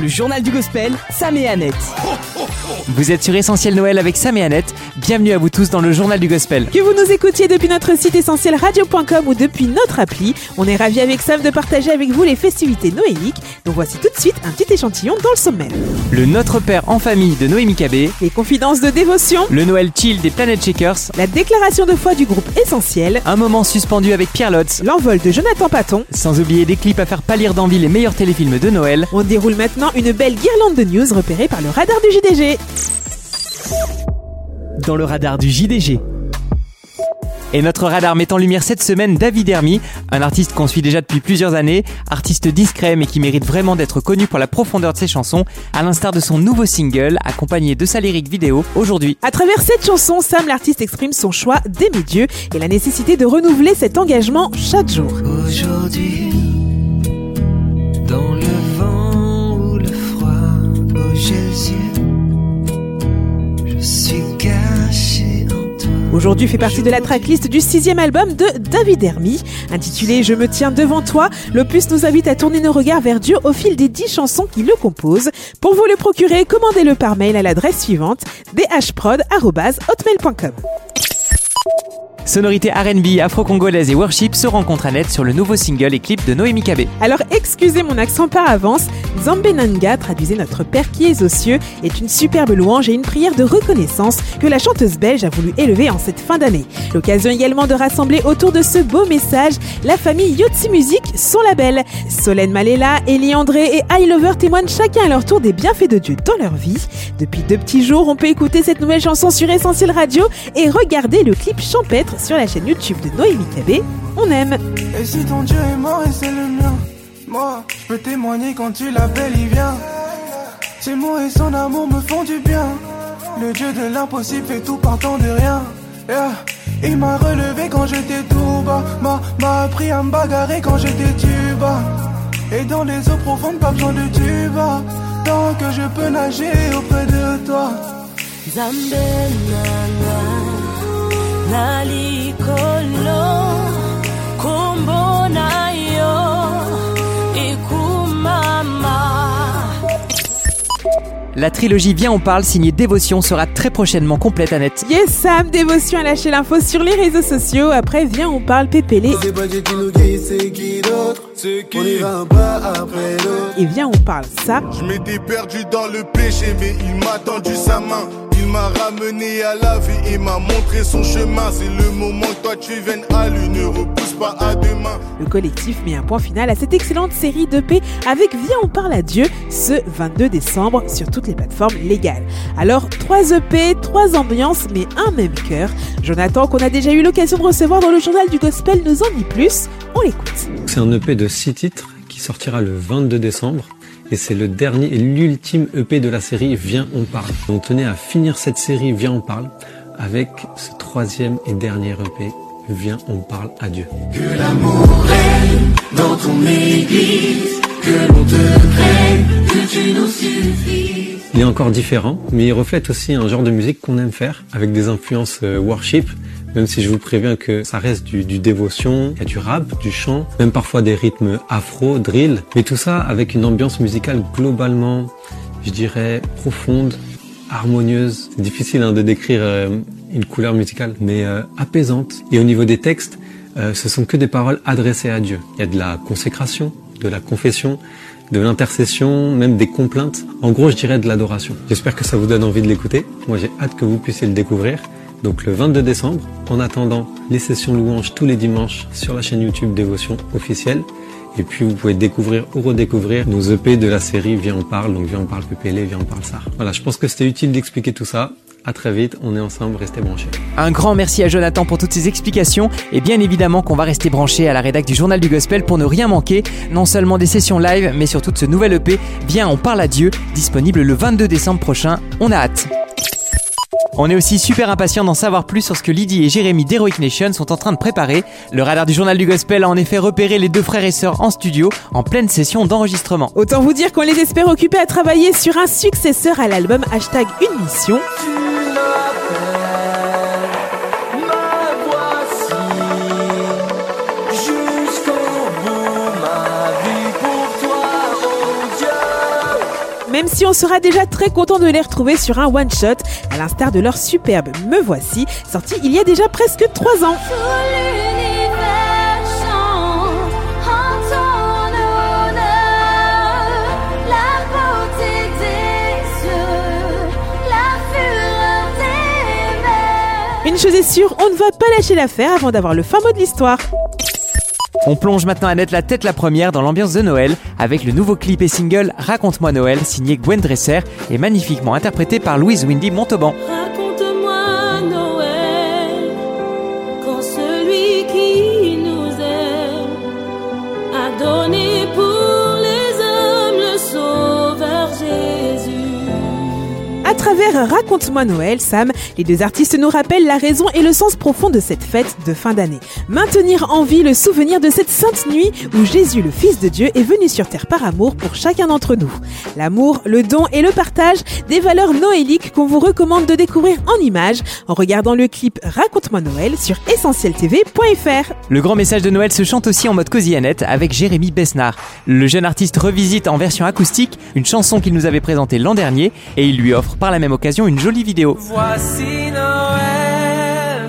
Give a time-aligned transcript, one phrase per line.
[0.00, 1.74] Le journal du gospel, Sam et Annette.
[2.88, 4.74] Vous êtes sur Essentiel Noël avec Sam et Annette.
[4.96, 6.66] Bienvenue à vous tous dans le journal du gospel.
[6.66, 11.00] Que vous nous écoutiez depuis notre site essentielradio.com ou depuis notre appli, on est ravis
[11.00, 13.36] avec Sam de partager avec vous les festivités noéliques.
[13.64, 15.68] Donc voici tout de suite un petit échantillon dans le sommaire.
[16.10, 18.10] Le Notre Père en famille de Noémie Cabé.
[18.20, 20.98] Les confidences de dévotion, Le Noël chill des Planet Shakers.
[21.16, 24.82] la déclaration de foi du groupe Essentiel, Un moment suspendu avec Pierre Lotz.
[24.84, 26.04] l'envol de Jonathan Paton.
[26.10, 29.06] Sans oublier des clips à faire pâlir d'envie les meilleurs téléfilms de Noël.
[29.12, 32.58] On déroule maintenant une belle guirlande de news repérée par le radar du JDG.
[34.84, 36.00] dans le radar du JDG.
[37.52, 39.80] Et notre radar met en lumière cette semaine David Hermy,
[40.10, 44.00] un artiste qu'on suit déjà depuis plusieurs années, artiste discret mais qui mérite vraiment d'être
[44.00, 47.86] connu pour la profondeur de ses chansons, à l'instar de son nouveau single accompagné de
[47.86, 49.16] sa lyrique vidéo aujourd'hui.
[49.22, 53.26] À travers cette chanson, Sam l'artiste exprime son choix d'aimer Dieu et la nécessité de
[53.26, 55.12] renouveler cet engagement chaque jour.
[55.46, 56.27] Aujourd'hui,
[66.12, 70.48] Aujourd'hui fait partie de la tracklist du sixième album de David Hermy, intitulé Je me
[70.48, 71.30] tiens devant toi.
[71.54, 74.64] L'opus nous invite à tourner nos regards vers Dieu au fil des dix chansons qui
[74.64, 75.30] le composent.
[75.60, 78.22] Pour vous le procurer, commandez-le par mail à l'adresse suivante
[78.54, 80.52] dhprod@hotmail.com.
[82.28, 86.22] Sonorité R&B, afro-congolaise et worship se rencontrent à net sur le nouveau single et clip
[86.26, 86.86] de Noémie Cabé.
[87.00, 88.88] Alors excusez mon accent par avance,
[89.22, 93.34] Zambenanga, traduisez notre Père qui est aux cieux, est une superbe louange et une prière
[93.34, 96.66] de reconnaissance que la chanteuse belge a voulu élever en cette fin d'année.
[96.92, 101.82] L'occasion également de rassembler autour de ce beau message la famille Yotzi Music, son label.
[102.10, 105.96] Solène Malela, Elie André et I Lover témoignent chacun à leur tour des bienfaits de
[105.96, 106.86] Dieu dans leur vie.
[107.18, 111.22] Depuis deux petits jours, on peut écouter cette nouvelle chanson sur Essentiel Radio et regarder
[111.22, 113.82] le clip champêtre sur la chaîne YouTube de Noémie Cabé.
[114.16, 114.56] On aime.
[114.98, 116.74] Et si ton Dieu est mort et c'est le mien
[117.26, 119.76] Moi, je peux témoigner quand tu l'appelles, il vient.
[120.80, 122.66] Ses mots et son amour me font du bien.
[123.40, 125.62] Le Dieu de l'impossible fait tout partant de rien.
[126.82, 128.82] Il m'a relevé quand j'étais tout bas.
[129.02, 131.80] M'a, appris à me bagarrer quand j'étais tuba.
[132.52, 134.82] Et dans les eaux profondes, pas besoin de tuba.
[135.24, 137.70] Tant que je peux nager auprès de toi.
[138.58, 140.57] Nalikolo
[151.38, 154.84] La trilogie Viens on parle signée Dévotion sera très prochainement complète à net.
[154.90, 157.70] Yes Sam, Dévotion a lâché l'info sur les réseaux sociaux.
[157.70, 159.14] Après, viens, on parle pépélé.
[163.56, 164.62] Et viens, on parle ça.
[164.78, 168.27] Je m'étais perdu dans le péché, mais il m'a tendu sa main.
[168.40, 171.50] Il m'a ramené à la vie et m'a montré son chemin.
[171.52, 174.98] C'est le moment que toi tu viennes à lui, ne repousse pas à demain.
[175.18, 178.92] Le collectif met un point final à cette excellente série d'EP avec Viens, on parle
[178.92, 182.22] à Dieu ce 22 décembre sur toutes les plateformes légales.
[182.56, 185.70] Alors, 3 EP, 3 ambiances, mais un même cœur.
[186.02, 189.10] Jonathan, qu'on a déjà eu l'occasion de recevoir dans le journal du gospel, nous en
[189.16, 189.68] dit plus.
[189.94, 190.48] On l'écoute.
[190.66, 193.64] C'est un EP de 6 titres qui sortira le 22 décembre.
[194.10, 197.30] Et c'est le dernier et l'ultime EP de la série Viens on parle.
[197.48, 199.50] On tenait à finir cette série Viens on parle
[199.98, 202.32] avec ce troisième et dernier EP
[202.70, 203.86] Viens on parle à Dieu.
[204.12, 208.58] Que l'amour règne dans ton église, que l'on te
[209.52, 211.17] que tu nous suffises.
[211.34, 214.44] Il est encore différent, mais il reflète aussi un genre de musique qu'on aime faire
[214.52, 216.08] avec des influences euh, worship.
[216.54, 219.38] Même si je vous préviens que ça reste du, du dévotion, il y a du
[219.38, 223.80] rap, du chant, même parfois des rythmes afro, drill, mais tout ça avec une ambiance
[223.80, 225.12] musicale globalement,
[225.64, 226.94] je dirais, profonde,
[227.50, 228.30] harmonieuse.
[228.34, 229.78] C'est difficile hein, de décrire euh,
[230.12, 232.14] une couleur musicale, mais euh, apaisante.
[232.32, 233.18] Et au niveau des textes,
[233.56, 235.40] euh, ce sont que des paroles adressées à Dieu.
[235.56, 237.78] Il y a de la consécration, de la confession,
[238.32, 240.24] de l'intercession, même des complaintes.
[240.42, 241.54] En gros, je dirais de l'adoration.
[241.68, 243.06] J'espère que ça vous donne envie de l'écouter.
[243.26, 244.80] Moi, j'ai hâte que vous puissiez le découvrir.
[245.22, 249.42] Donc le 22 décembre, en attendant les sessions louanges tous les dimanches sur la chaîne
[249.42, 250.82] YouTube Dévotion officielle.
[251.38, 254.94] Et puis vous pouvez découvrir ou redécouvrir nos EP de la série Viens on parle,
[254.94, 256.40] donc Viens on parle PPL, Viens on parle ça.
[256.56, 258.32] Voilà, je pense que c'était utile d'expliquer tout ça.
[258.68, 260.28] À très vite, on est ensemble, restez branchés.
[260.58, 264.10] Un grand merci à Jonathan pour toutes ces explications et bien évidemment qu'on va rester
[264.10, 267.24] branché à la rédac du journal du gospel pour ne rien manquer, non seulement des
[267.24, 270.92] sessions live mais surtout de ce nouvel EP Viens on parle à Dieu, disponible le
[270.92, 271.98] 22 décembre prochain.
[272.20, 272.68] On a hâte.
[274.00, 277.00] On est aussi super impatient d'en savoir plus sur ce que Lydie et Jérémy d'Heroic
[277.00, 278.22] Nation sont en train de préparer.
[278.52, 281.22] Le radar du journal du gospel a en effet repéré les deux frères et sœurs
[281.22, 283.32] en studio en pleine session d'enregistrement.
[283.34, 287.26] Autant vous dire qu'on les espère occupés à travailler sur un successeur à l'album hashtag
[287.40, 287.98] Une Mission.
[300.28, 302.96] Même si on sera déjà très content de les retrouver sur un one-shot,
[303.30, 307.16] à l'instar de leur superbe Me Voici, sorti il y a déjà presque 3 ans.
[320.44, 323.12] Une chose est sûre, on ne va pas lâcher l'affaire avant d'avoir le fin mot
[323.12, 323.58] de l'histoire.
[324.86, 327.92] On plonge maintenant à Net la tête la première dans l'ambiance de Noël avec le
[327.92, 330.80] nouveau clip et single Raconte-moi Noël signé Gwen Dresser
[331.10, 333.34] et magnifiquement interprété par Louise Windy Montauban.
[333.48, 336.12] Raconte-moi Noël,
[337.04, 339.90] quand celui qui nous aime
[340.94, 345.74] a donné pour les hommes le sauveur Jésus.
[347.04, 351.16] À travers Raconte-moi Noël, Sam, les deux artistes nous rappellent la raison et le sens
[351.16, 352.78] profond de cette fête de fin d'année.
[353.08, 356.90] Maintenir en vie le souvenir de cette sainte nuit où Jésus, le Fils de Dieu,
[356.94, 359.10] est venu sur terre par amour pour chacun d'entre nous.
[359.56, 361.18] L'amour, le don et le partage,
[361.48, 364.38] des valeurs noéliques qu'on vous recommande de découvrir en images
[364.68, 368.32] en regardant le clip Raconte-moi Noël sur essentieltv.fr.
[368.48, 371.76] Le grand message de Noël se chante aussi en mode cosy Annette avec Jérémy Besnard.
[372.06, 376.12] Le jeune artiste revisite en version acoustique une chanson qu'il nous avait présentée l'an dernier
[376.36, 378.36] et il lui offre par la même occasion une jolie vidéo.
[378.38, 380.82] Voici Noël,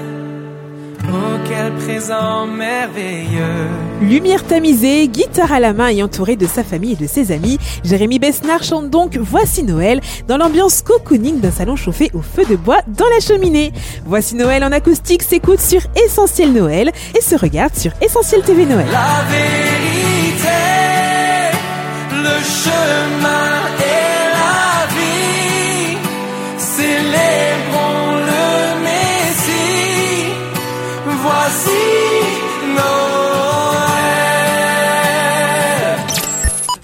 [1.07, 3.67] oh quel présent merveilleux.
[4.01, 7.57] Lumière tamisée, guitare à la main et entouré de sa famille et de ses amis,
[7.83, 12.55] Jérémy Besnard chante donc Voici Noël dans l'ambiance cocooning d'un salon chauffé au feu de
[12.55, 13.73] bois dans la cheminée.
[14.05, 18.87] Voici Noël en acoustique s'écoute sur Essentiel Noël et se regarde sur Essentiel TV Noël.
[18.89, 20.47] La vérité,
[22.11, 25.97] le chemin et la vie,
[31.29, 31.69] Voici
[32.75, 32.79] Noël.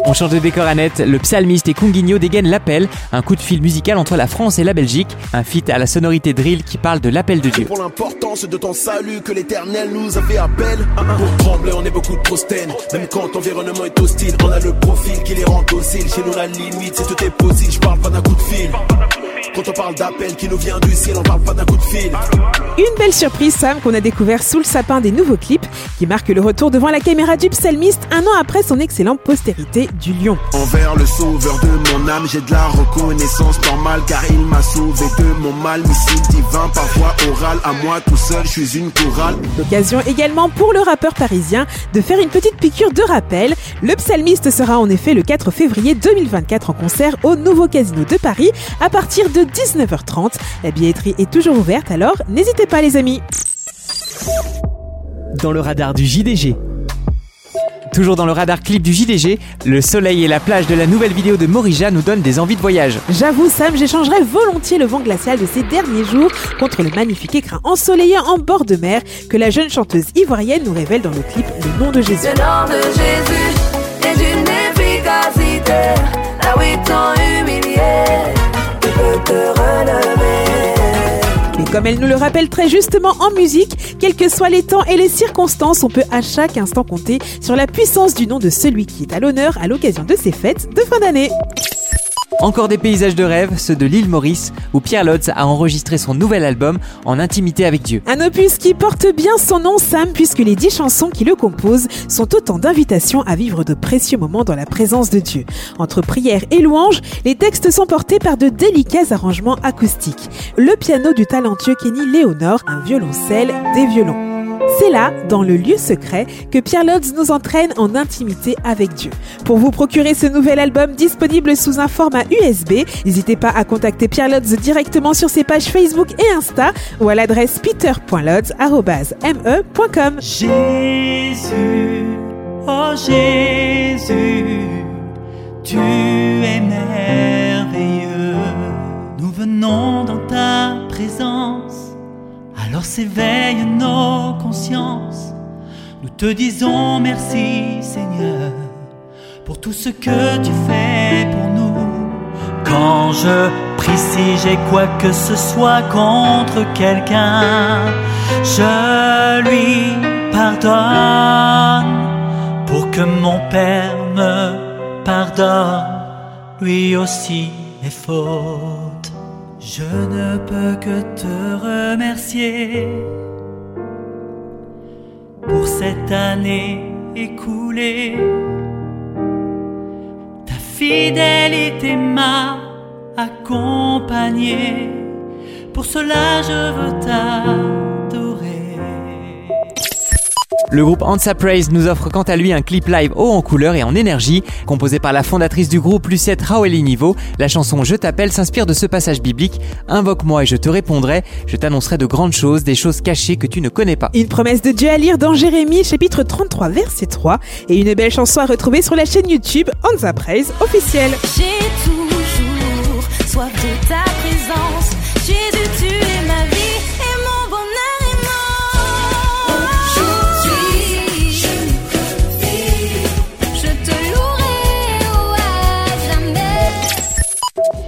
[0.05, 3.59] On change de décor Annette, le psalmiste et Kunguigno dégainent l'appel, un coup de fil
[3.63, 6.99] musical entre la France et la Belgique, un feat à la sonorité drill qui parle
[6.99, 7.65] de l'appel de Dieu.
[7.65, 10.77] Pour l'importance de ton salut que l'éternel nous a fait appel.
[10.95, 12.71] Pour trembler, on est beaucoup de prostaines.
[12.93, 16.07] Même quand l'environnement est hostile, on a le profil qui les rend dociles.
[16.07, 17.71] Chez nous, la limite, c'est tout est possible.
[17.71, 18.69] Je parle pas d'un coup de fil.
[19.55, 21.81] Quand on parle d'appel qui nous vient du ciel, on parle pas d'un coup de
[21.83, 22.11] fil.
[22.77, 25.65] Une belle surprise, Sam, qu'on a découvert sous le sapin des nouveaux clips,
[25.97, 29.87] qui marque le retour devant la caméra du psalmiste un an après son excellente postérité
[30.01, 30.37] du lion.
[30.53, 35.05] Envers le sauveur de mon âme, j'ai de la reconnaissance normale car il m'a sauvé
[35.19, 35.83] de mon mal.
[35.83, 39.35] Missile divin, par voie orale, à moi tout seul, je suis une chorale.
[39.57, 43.55] L'occasion également pour le rappeur parisien de faire une petite piqûre de rappel.
[43.81, 48.17] Le psalmiste sera en effet le 4 février 2024 en concert au Nouveau Casino de
[48.17, 48.51] Paris
[48.81, 50.33] à partir de 19h30.
[50.63, 53.21] La billetterie est toujours ouverte alors n'hésitez pas les amis.
[55.41, 56.55] Dans le radar du JDG.
[57.93, 61.13] Toujours dans le radar clip du JDG, le soleil et la plage de la nouvelle
[61.13, 62.99] vidéo de Morija nous donnent des envies de voyage.
[63.09, 67.61] J'avoue Sam, j'échangerais volontiers le vent glacial de ces derniers jours contre le magnifique écrin
[67.63, 71.45] ensoleillé en bord de mer que la jeune chanteuse ivoirienne nous révèle dans le clip
[71.63, 72.27] Le nom de Jésus.
[72.33, 73.55] Le nom de Jésus
[74.03, 75.95] est d'une efficacité.
[76.41, 78.34] Peut
[79.25, 80.45] te relever.
[81.57, 84.83] Mais comme elle nous le rappelle très justement en musique, quels que soient les temps
[84.85, 88.49] et les circonstances, on peut à chaque instant compter sur la puissance du nom de
[88.49, 91.29] celui qui est à l'honneur à l'occasion de ces fêtes de fin d'année.
[92.41, 96.13] Encore des paysages de rêve, ceux de l'île Maurice, où Pierre Lotz a enregistré son
[96.13, 98.01] nouvel album en intimité avec Dieu.
[98.07, 101.87] Un opus qui porte bien son nom, Sam, puisque les dix chansons qui le composent
[102.09, 105.45] sont autant d'invitations à vivre de précieux moments dans la présence de Dieu.
[105.79, 110.29] Entre prière et louange, les textes sont portés par de délicats arrangements acoustiques.
[110.57, 114.34] Le piano du talentueux Kenny Léonore, un violoncelle, des violons.
[114.79, 119.09] C'est là, dans le lieu secret, que Pierre Lodz nous entraîne en intimité avec Dieu.
[119.45, 124.07] Pour vous procurer ce nouvel album disponible sous un format USB, n'hésitez pas à contacter
[124.07, 130.15] Pierre Lodz directement sur ses pages Facebook et Insta ou à l'adresse peter.lodz.me.com.
[130.19, 132.05] Jésus,
[132.67, 134.45] oh Jésus,
[135.63, 138.35] tu es merveilleux.
[139.19, 141.74] Nous venons dans ta présence,
[142.75, 145.33] alors s'éveillent nos consciences.
[146.03, 148.51] Nous te disons merci Seigneur
[149.45, 151.73] pour tout ce que tu fais pour nous.
[152.65, 157.79] Quand je prie si j'ai quoi que ce soit contre quelqu'un,
[158.43, 159.93] je lui
[160.33, 161.95] pardonne
[162.65, 165.85] pour que mon Père me pardonne,
[166.59, 167.51] lui aussi
[167.81, 168.84] mes fautes.
[169.67, 172.87] Je ne peux que te remercier
[175.41, 178.15] pour cette année écoulée.
[180.45, 182.59] Ta fidélité m'a
[183.17, 184.91] accompagné.
[185.73, 187.84] Pour cela je veux t'adorer.
[190.71, 193.75] Le groupe Ansa Praise nous offre quant à lui un clip live haut en couleur
[193.75, 194.43] et en énergie.
[194.65, 198.85] Composé par la fondatrice du groupe Lucette Raoeli-Niveau, la chanson Je t'appelle s'inspire de ce
[198.85, 203.37] passage biblique Invoque-moi et je te répondrai, je t'annoncerai de grandes choses, des choses cachées
[203.37, 204.09] que tu ne connais pas.
[204.13, 208.11] Une promesse de Dieu à lire dans Jérémie chapitre 33 verset 3 et une belle
[208.11, 211.11] chanson à retrouver sur la chaîne YouTube Ansa Praise officielle.
[211.35, 214.34] J'ai toujours soif de ta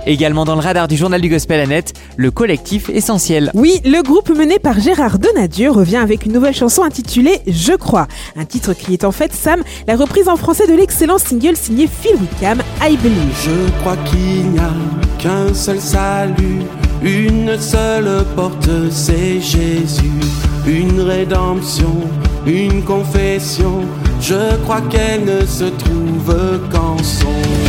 [0.07, 3.51] Également dans le radar du journal du Gospel Annette, le collectif essentiel.
[3.53, 8.07] Oui, le groupe mené par Gérard Donadieu revient avec une nouvelle chanson intitulée Je crois,
[8.37, 11.87] un titre qui est en fait Sam, la reprise en français de l'excellent single signé
[11.87, 13.17] Phil Wickham, I Believe.
[13.43, 14.71] Je crois qu'il n'y a
[15.19, 16.61] qu'un seul salut,
[17.03, 20.21] une seule porte, c'est Jésus.
[20.65, 21.97] Une rédemption,
[22.45, 23.81] une confession,
[24.21, 27.66] je crois qu'elle ne se trouve qu'en son.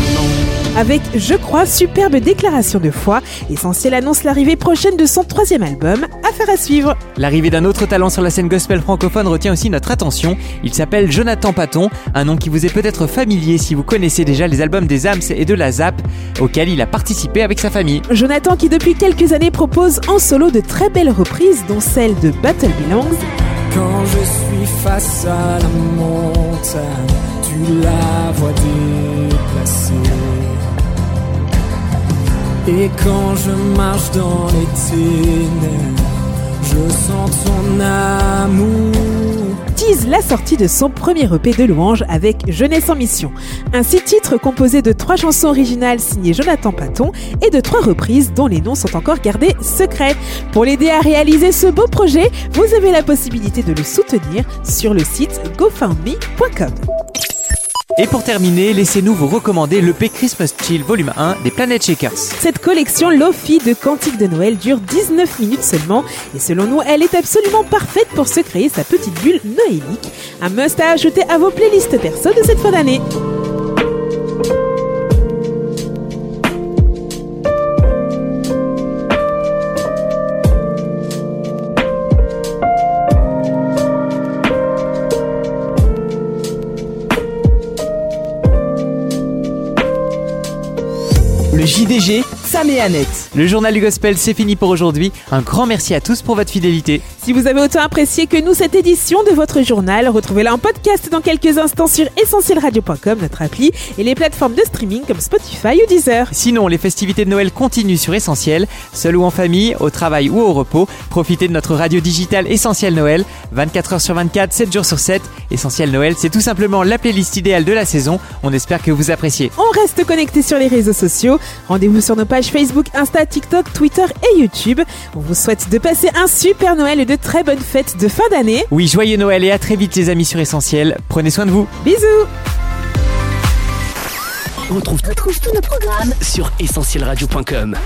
[0.79, 3.21] Avec Je crois, superbe déclaration de foi,
[3.51, 6.97] Essentiel annonce l'arrivée prochaine de son troisième album, Affaire à suivre.
[7.17, 10.37] L'arrivée d'un autre talent sur la scène gospel francophone retient aussi notre attention.
[10.63, 14.47] Il s'appelle Jonathan Paton, un nom qui vous est peut-être familier si vous connaissez déjà
[14.47, 16.01] les albums des Ams et de la Zap,
[16.41, 18.01] auxquels il a participé avec sa famille.
[18.13, 22.31] Jonathan qui depuis quelques années propose en solo de très belles reprises, dont celle de
[22.41, 23.19] Battle Belongs,
[23.75, 26.85] Quand je suis face à la montagne,
[27.43, 30.18] tu la vois déplacée.
[32.69, 36.03] Et quand je marche dans les ténèbres,
[36.63, 38.93] je sens ton amour.
[39.75, 43.33] tease la sortie de son premier EP de louange avec Jeunesse en mission.
[43.73, 48.35] Un six titres composé de trois chansons originales signées Jonathan Paton et de trois reprises
[48.35, 50.17] dont les noms sont encore gardés secrets.
[50.53, 54.93] Pour l'aider à réaliser ce beau projet, vous avez la possibilité de le soutenir sur
[54.93, 56.98] le site gofundme.com.
[58.01, 62.17] Et pour terminer, laissez-nous vous recommander l'EP Christmas Chill Volume 1 des Planet Shakers.
[62.17, 67.03] Cette collection Lofi de cantiques de Noël dure 19 minutes seulement et selon nous, elle
[67.03, 70.13] est absolument parfaite pour se créer sa petite bulle noélique.
[70.41, 73.01] Un must à ajouter à vos playlists perso de cette fin d'année.
[91.89, 93.31] JDG, Sam et Annette.
[93.37, 95.13] Le journal du gospel, c'est fini pour aujourd'hui.
[95.31, 97.01] Un grand merci à tous pour votre fidélité.
[97.23, 101.09] Si vous avez autant apprécié que nous cette édition de votre journal, retrouvez-la en podcast
[101.09, 105.87] dans quelques instants sur essentielradio.com, notre appli, et les plateformes de streaming comme Spotify ou
[105.87, 106.27] Deezer.
[106.33, 108.67] Sinon, les festivités de Noël continuent sur Essentiel.
[108.93, 112.95] Seul ou en famille, au travail ou au repos, profitez de notre radio digitale Essentiel
[112.95, 113.25] Noël.
[113.53, 115.23] 24 heures sur 24, 7 jours sur 7.
[115.53, 118.19] Essentiel Noël, c'est tout simplement la playlist idéale de la saison.
[118.43, 119.53] On espère que vous appréciez.
[119.59, 121.39] On reste connecté sur les réseaux sociaux.
[121.69, 124.81] Rendez-vous sur nos pages Facebook, Insta, TikTok, Twitter et YouTube.
[125.17, 128.29] On vous souhaite de passer un super Noël et de très bonnes fêtes de fin
[128.31, 128.65] d'année.
[128.71, 130.99] Oui, joyeux Noël et à très vite les amis sur Essentiel.
[131.09, 131.67] Prenez soin de vous.
[131.85, 132.27] Bisous
[134.71, 137.77] On retrouve, tous nos programmes sur essentielradio.com.